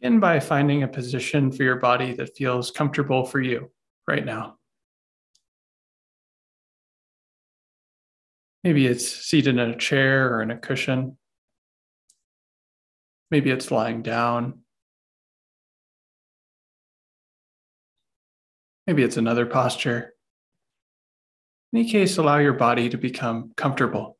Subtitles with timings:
[0.00, 3.70] Begin by finding a position for your body that feels comfortable for you
[4.06, 4.56] right now.
[8.62, 11.16] Maybe it's seated in a chair or in a cushion.
[13.30, 14.60] Maybe it's lying down.
[18.86, 20.14] Maybe it's another posture.
[21.72, 24.15] In any case, allow your body to become comfortable.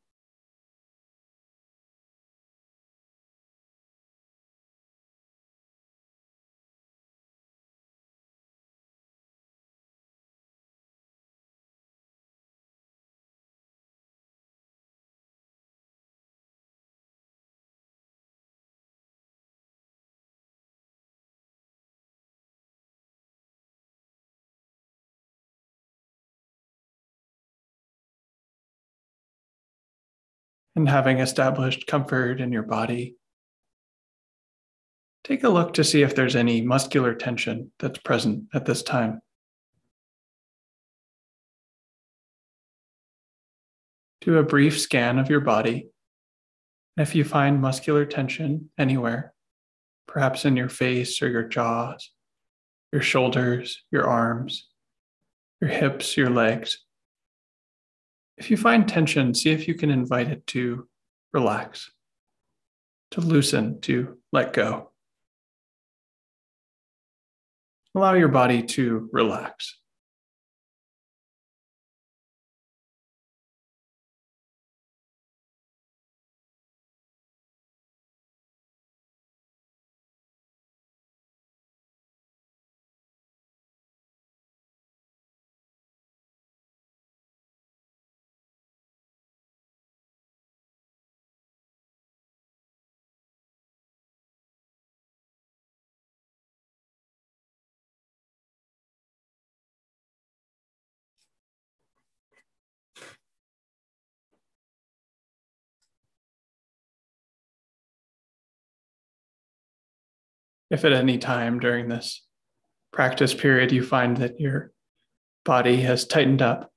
[30.77, 33.15] And having established comfort in your body,
[35.23, 39.19] take a look to see if there's any muscular tension that's present at this time.
[44.21, 45.89] Do a brief scan of your body.
[46.95, 49.33] If you find muscular tension anywhere,
[50.07, 52.11] perhaps in your face or your jaws,
[52.91, 54.67] your shoulders, your arms,
[55.59, 56.85] your hips, your legs,
[58.37, 60.87] if you find tension, see if you can invite it to
[61.33, 61.91] relax,
[63.11, 64.91] to loosen, to let go.
[67.95, 69.79] Allow your body to relax.
[110.69, 112.25] If at any time during this
[112.91, 114.71] practice period you find that your
[115.45, 116.71] body has tightened up,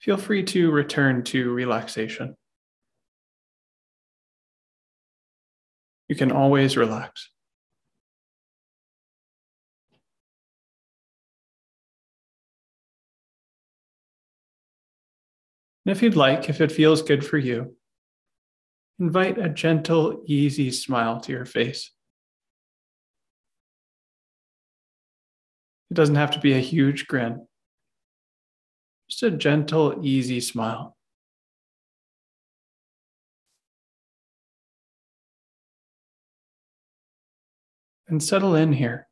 [0.00, 2.36] feel free to return to relaxation.
[6.08, 7.30] You can always relax.
[15.86, 17.76] And if you'd like, if it feels good for you,
[18.98, 21.93] invite a gentle, easy smile to your face.
[25.94, 27.46] It doesn't have to be a huge grin,
[29.08, 30.96] just a gentle, easy smile.
[38.08, 39.06] And settle in here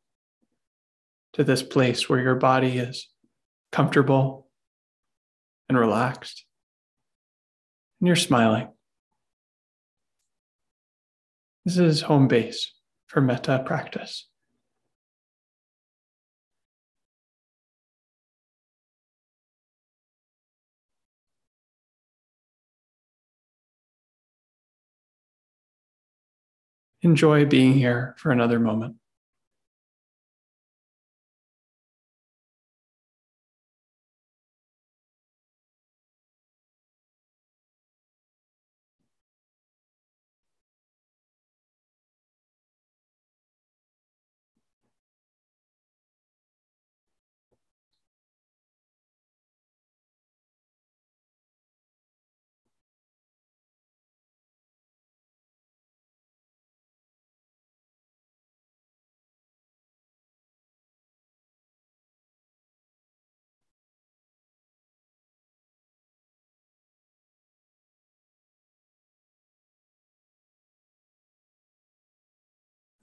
[1.35, 3.07] to this place where your body is
[3.71, 4.49] comfortable
[5.69, 6.43] and relaxed.
[8.01, 8.67] And you're smiling.
[11.63, 12.73] This is home base
[13.07, 14.27] for metta practice.
[27.03, 28.95] Enjoy being here for another moment.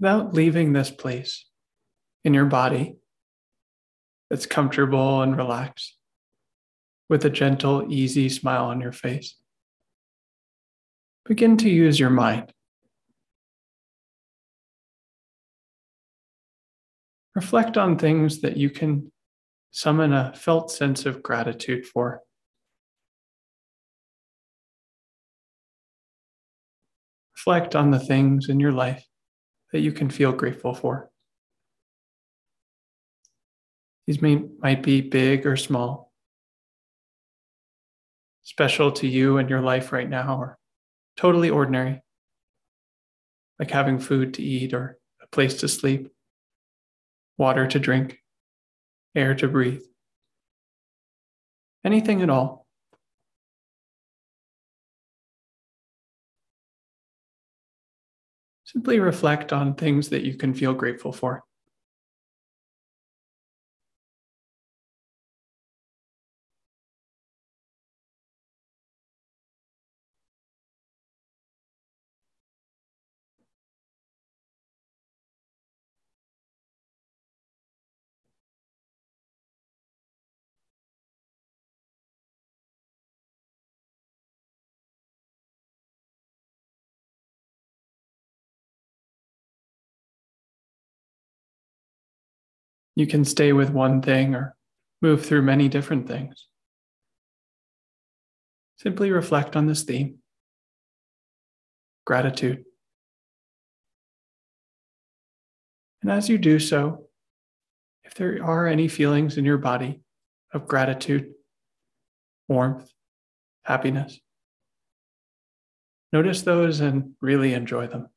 [0.00, 1.44] Without leaving this place
[2.24, 2.96] in your body
[4.30, 5.96] that's comfortable and relaxed
[7.08, 9.36] with a gentle, easy smile on your face.
[11.26, 12.52] Begin to use your mind.
[17.34, 19.12] Reflect on things that you can
[19.70, 22.22] summon a felt sense of gratitude for.
[27.36, 29.04] Reflect on the things in your life
[29.72, 31.10] that you can feel grateful for.
[34.06, 36.12] These may, might be big or small,
[38.42, 40.58] special to you and your life right now, or
[41.16, 42.02] totally ordinary,
[43.58, 46.10] like having food to eat or a place to sleep,
[47.38, 48.18] water to drink,
[49.14, 49.82] air to breathe.
[51.84, 52.59] Anything at all.
[58.72, 61.42] Simply reflect on things that you can feel grateful for.
[93.00, 94.54] You can stay with one thing or
[95.00, 96.48] move through many different things.
[98.76, 100.18] Simply reflect on this theme
[102.04, 102.62] gratitude.
[106.02, 107.06] And as you do so,
[108.04, 110.02] if there are any feelings in your body
[110.52, 111.32] of gratitude,
[112.48, 112.92] warmth,
[113.62, 114.20] happiness,
[116.12, 118.10] notice those and really enjoy them.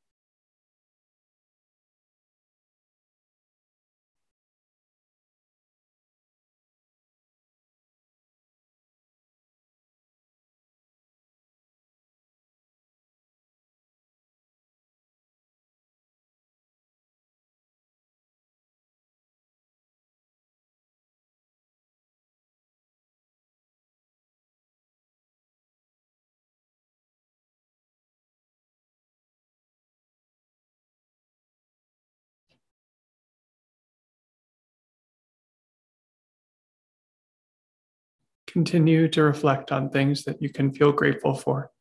[38.54, 41.72] Continue to reflect on things that you can feel grateful for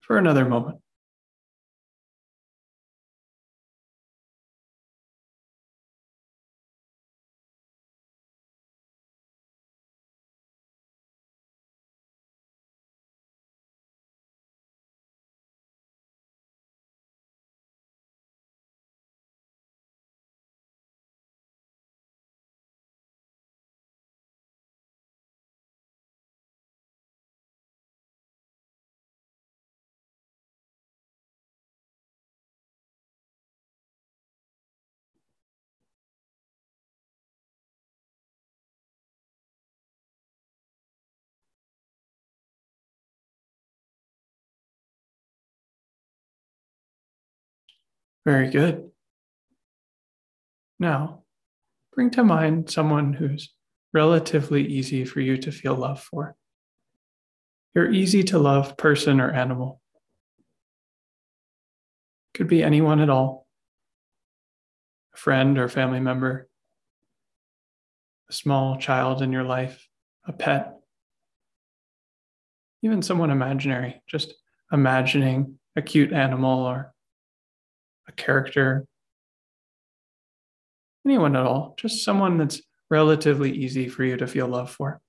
[0.00, 0.78] for another moment.
[48.28, 48.90] Very good.
[50.78, 51.22] Now,
[51.94, 53.54] bring to mind someone who's
[53.94, 56.36] relatively easy for you to feel love for.
[57.74, 59.80] Your easy to love person or animal.
[62.34, 63.46] Could be anyone at all
[65.14, 66.50] a friend or family member,
[68.28, 69.88] a small child in your life,
[70.26, 70.74] a pet,
[72.82, 74.34] even someone imaginary, just
[74.70, 76.92] imagining a cute animal or
[78.08, 78.84] a character,
[81.06, 82.60] anyone at all, just someone that's
[82.90, 85.00] relatively easy for you to feel love for.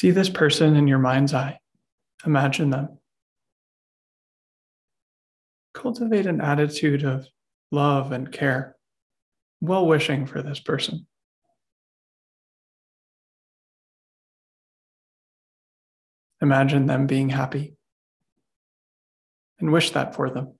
[0.00, 1.58] See this person in your mind's eye.
[2.24, 2.96] Imagine them.
[5.74, 7.26] Cultivate an attitude of
[7.70, 8.76] love and care,
[9.60, 11.06] well wishing for this person.
[16.40, 17.74] Imagine them being happy
[19.58, 20.54] and wish that for them.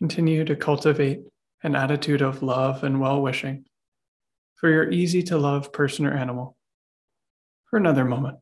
[0.00, 1.20] continue to cultivate
[1.62, 3.64] an attitude of love and well wishing
[4.56, 6.56] for your easy to love person or animal
[7.68, 8.38] for another moment.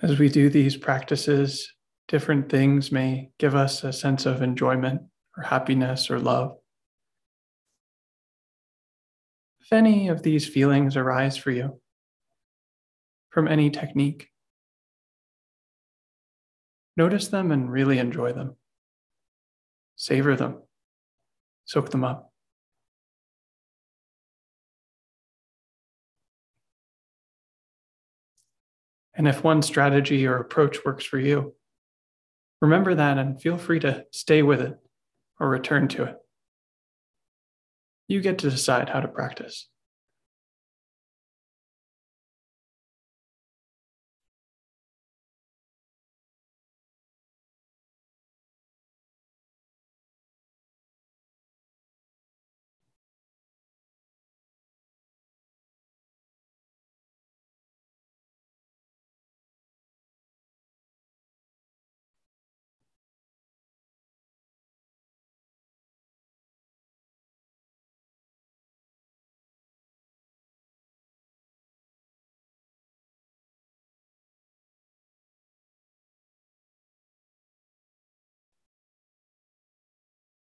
[0.00, 1.72] As we do these practices,
[2.06, 5.02] different things may give us a sense of enjoyment
[5.36, 6.56] or happiness or love.
[9.60, 11.80] If any of these feelings arise for you
[13.30, 14.28] from any technique,
[16.96, 18.56] notice them and really enjoy them.
[19.96, 20.62] Savor them,
[21.64, 22.27] soak them up.
[29.18, 31.54] And if one strategy or approach works for you,
[32.62, 34.78] remember that and feel free to stay with it
[35.40, 36.16] or return to it.
[38.06, 39.68] You get to decide how to practice.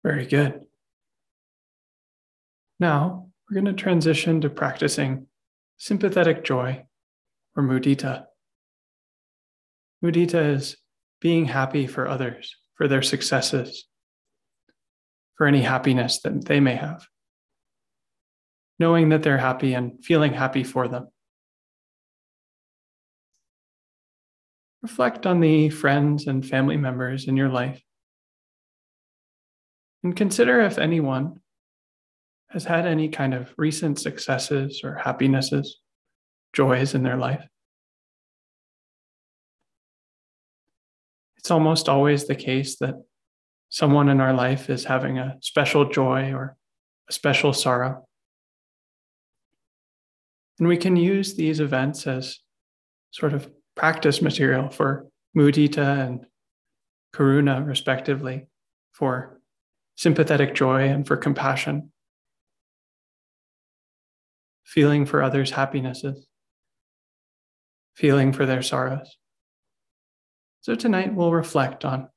[0.03, 0.61] Very good.
[2.79, 5.27] Now we're going to transition to practicing
[5.77, 6.85] sympathetic joy
[7.55, 8.25] or mudita.
[10.03, 10.77] Mudita is
[11.19, 13.85] being happy for others, for their successes,
[15.35, 17.05] for any happiness that they may have.
[18.77, 21.07] Knowing that they're happy and feeling happy for them.
[24.81, 27.81] Reflect on the friends and family members in your life
[30.03, 31.39] and consider if anyone
[32.49, 35.79] has had any kind of recent successes or happinesses,
[36.53, 37.45] joys in their life.
[41.37, 42.95] It's almost always the case that
[43.69, 46.57] someone in our life is having a special joy or
[47.07, 48.05] a special sorrow.
[50.57, 52.39] And we can use these events as
[53.11, 56.25] sort of practice material for mudita and
[57.15, 58.47] karuna, respectively,
[58.91, 59.38] for
[59.99, 61.91] sympathetic joy and for compassion,
[64.63, 66.25] feeling for others' happinesses,
[67.97, 69.17] feeling for their sorrows.
[70.61, 72.07] So tonight we'll reflect on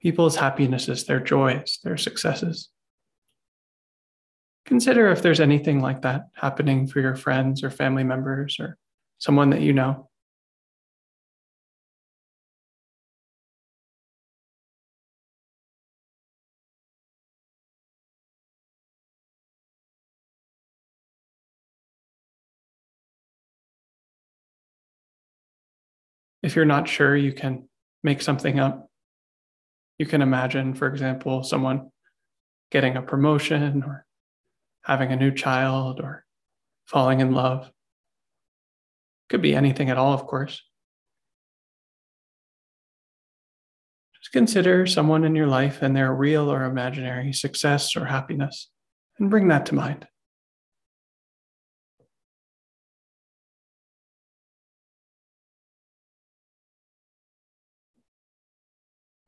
[0.00, 2.70] people's happinesses, their joys, their successes.
[4.64, 8.78] Consider if there's anything like that happening for your friends or family members or
[9.18, 10.08] someone that you know.
[26.54, 27.68] If you're not sure, you can
[28.04, 28.88] make something up.
[29.98, 31.90] You can imagine, for example, someone
[32.70, 34.06] getting a promotion or
[34.84, 36.24] having a new child or
[36.86, 37.72] falling in love.
[39.28, 40.62] Could be anything at all, of course.
[44.22, 48.70] Just consider someone in your life and their real or imaginary success or happiness
[49.18, 50.06] and bring that to mind.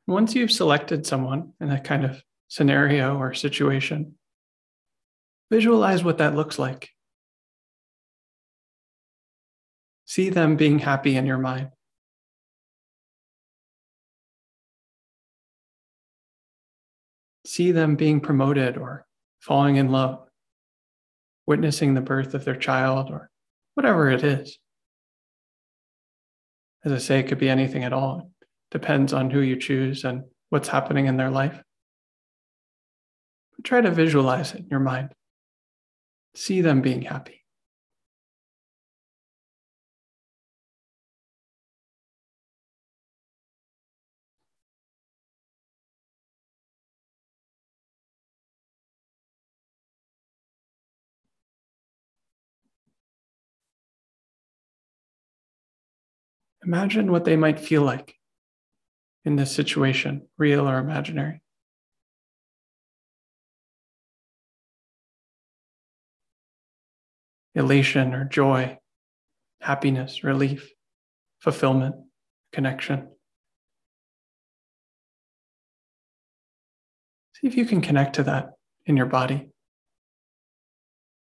[0.06, 4.14] Once you've selected someone in that kind of scenario or situation,
[5.50, 6.90] visualize what that looks like.
[10.04, 11.70] See them being happy in your mind.
[17.44, 19.06] See them being promoted or
[19.40, 20.28] falling in love,
[21.46, 23.30] witnessing the birth of their child or
[23.74, 24.58] whatever it is.
[26.84, 28.30] As I say, it could be anything at all.
[28.70, 31.62] Depends on who you choose and what's happening in their life.
[33.54, 35.12] But try to visualize it in your mind.
[36.34, 37.42] See them being happy.
[56.64, 58.16] Imagine what they might feel like
[59.26, 61.42] in this situation, real or imaginary.
[67.56, 68.78] Elation or joy,
[69.60, 70.70] happiness, relief,
[71.40, 71.96] fulfillment,
[72.52, 73.08] connection.
[77.34, 78.52] See if you can connect to that
[78.86, 79.48] in your body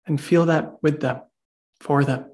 [0.05, 1.21] and feel that with them,
[1.81, 2.30] for them.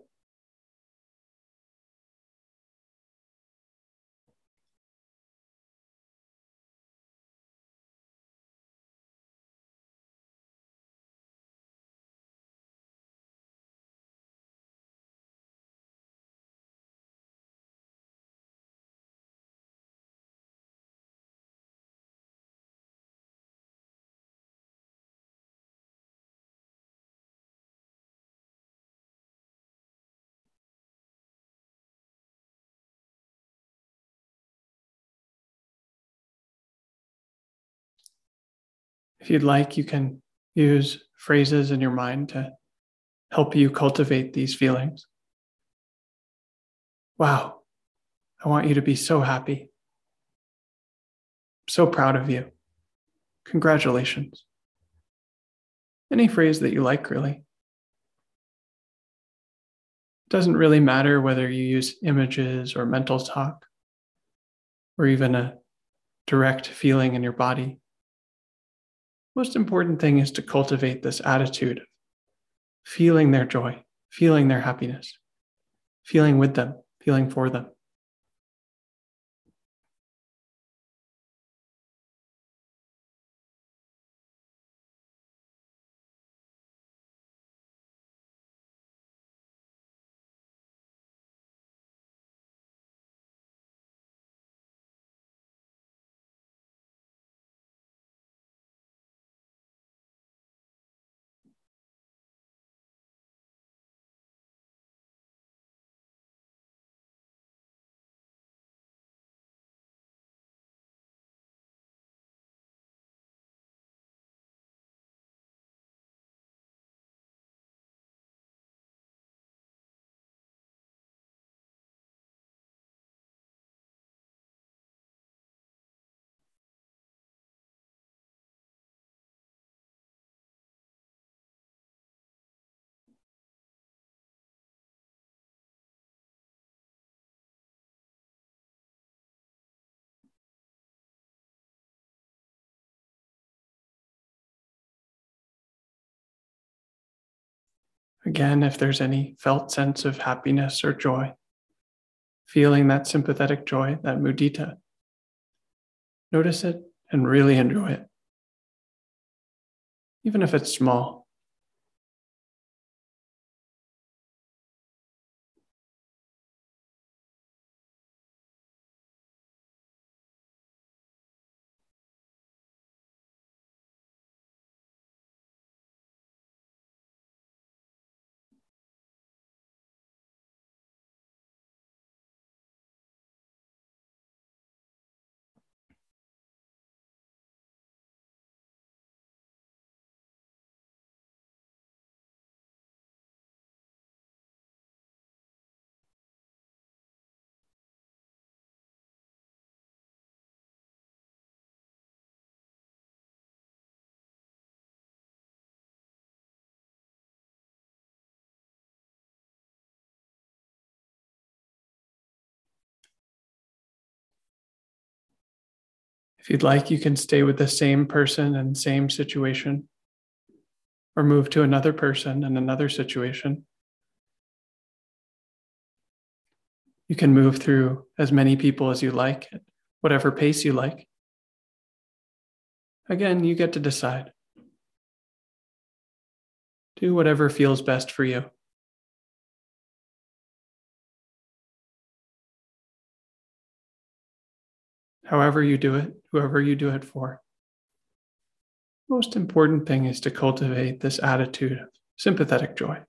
[39.27, 40.21] If you'd like, you can
[40.55, 42.53] use phrases in your mind to
[43.29, 45.05] help you cultivate these feelings.
[47.17, 47.59] Wow,
[48.41, 49.69] I want you to be so happy.
[51.67, 52.53] so proud of you.
[53.47, 54.45] Congratulations.
[56.09, 57.31] Any phrase that you like, really.
[57.31, 57.43] It
[60.29, 63.65] doesn't really matter whether you use images or mental talk
[64.97, 65.57] or even a
[66.27, 67.81] direct feeling in your body
[69.37, 71.83] most important thing is to cultivate this attitude of
[72.83, 75.15] feeling their joy, feeling their happiness,
[76.03, 76.73] feeling with them,
[77.03, 77.67] feeling for them.
[148.27, 151.33] Again, if there's any felt sense of happiness or joy,
[152.45, 154.75] feeling that sympathetic joy, that mudita,
[156.33, 158.05] notice it and really enjoy it,
[160.25, 161.26] even if it's small.
[216.47, 219.89] If you'd like, you can stay with the same person and same situation,
[221.17, 223.65] or move to another person and another situation.
[227.09, 229.59] You can move through as many people as you like, at
[229.99, 231.05] whatever pace you like.
[233.09, 234.31] Again, you get to decide.
[236.95, 238.45] Do whatever feels best for you.
[245.27, 247.41] However, you do it, whoever you do it for.
[249.09, 252.99] Most important thing is to cultivate this attitude of sympathetic joy.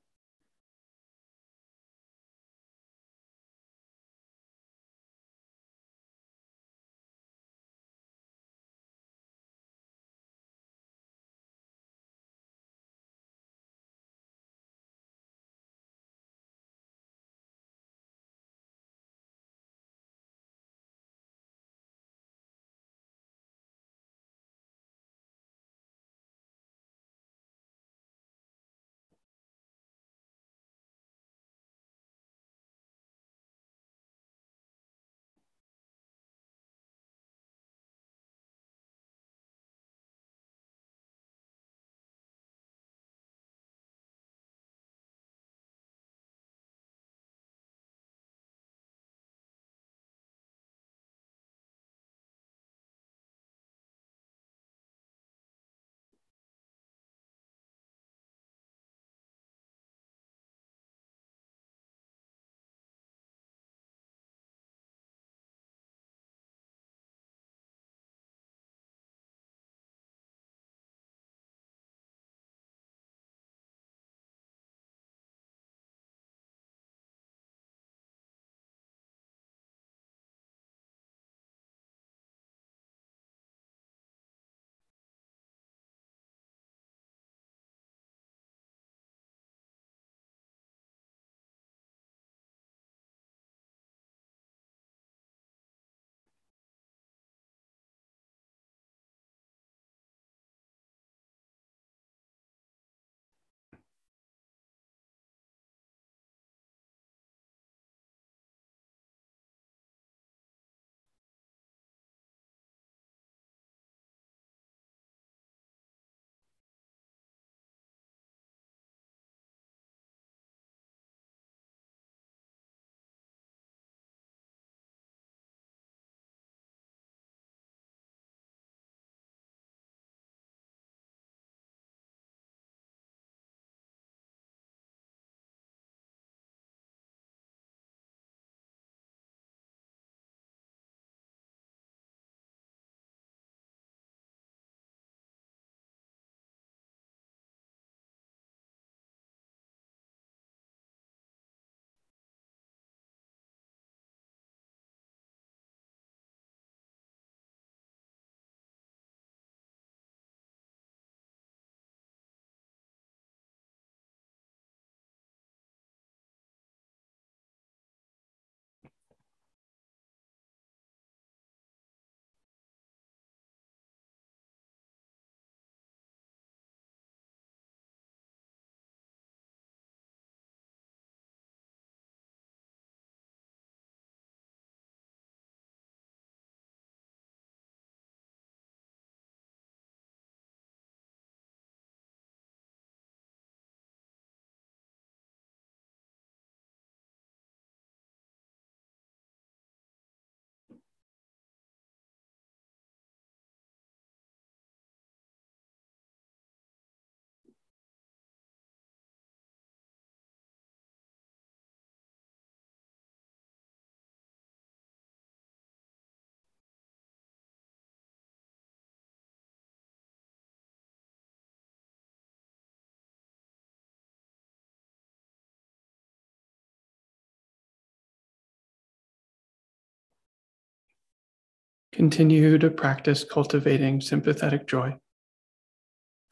[231.98, 234.96] Continue to practice cultivating sympathetic joy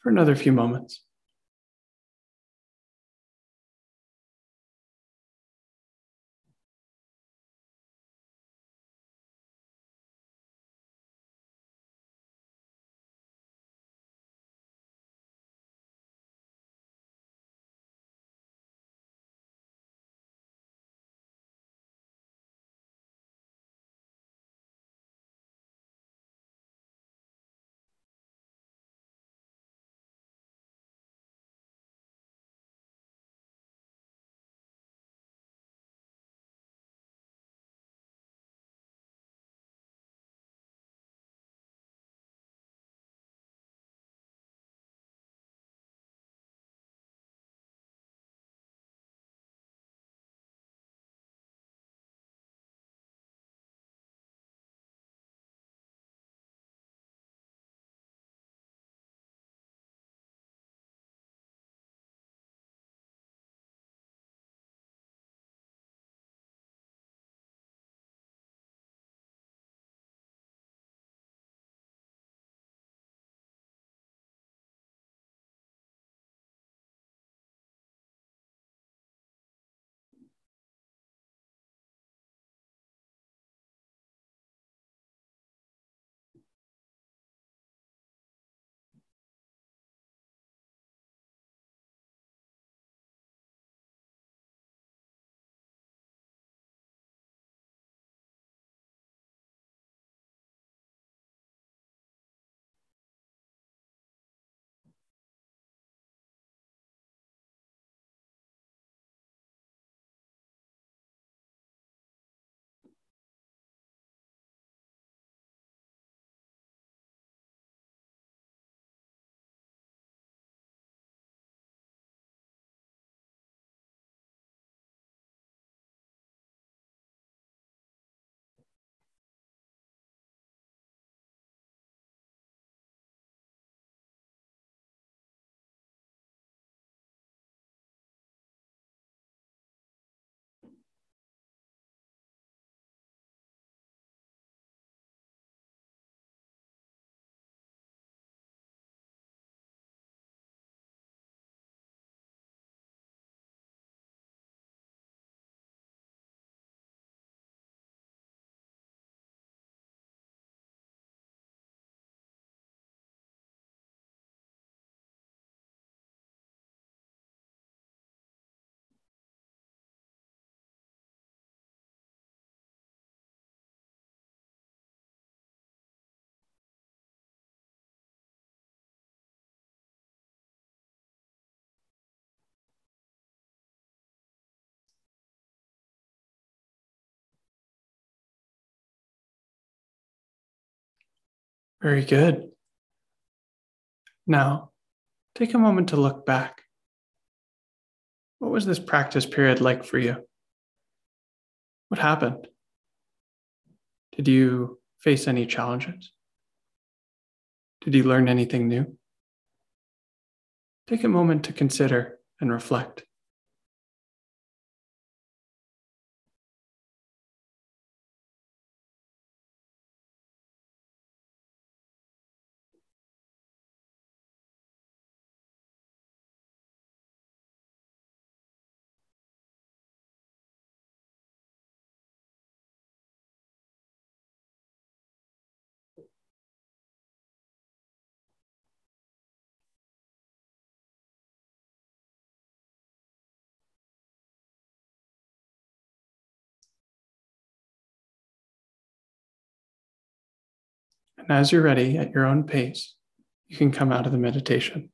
[0.01, 1.03] for another few moments.
[191.87, 192.51] Very good.
[194.27, 194.73] Now,
[195.37, 196.63] take a moment to look back.
[198.41, 200.17] What was this practice period like for you?
[201.87, 202.49] What happened?
[204.17, 206.11] Did you face any challenges?
[207.83, 208.99] Did you learn anything new?
[210.89, 213.05] Take a moment to consider and reflect.
[251.29, 252.95] And as you're ready at your own pace,
[253.49, 254.91] you can come out of the meditation.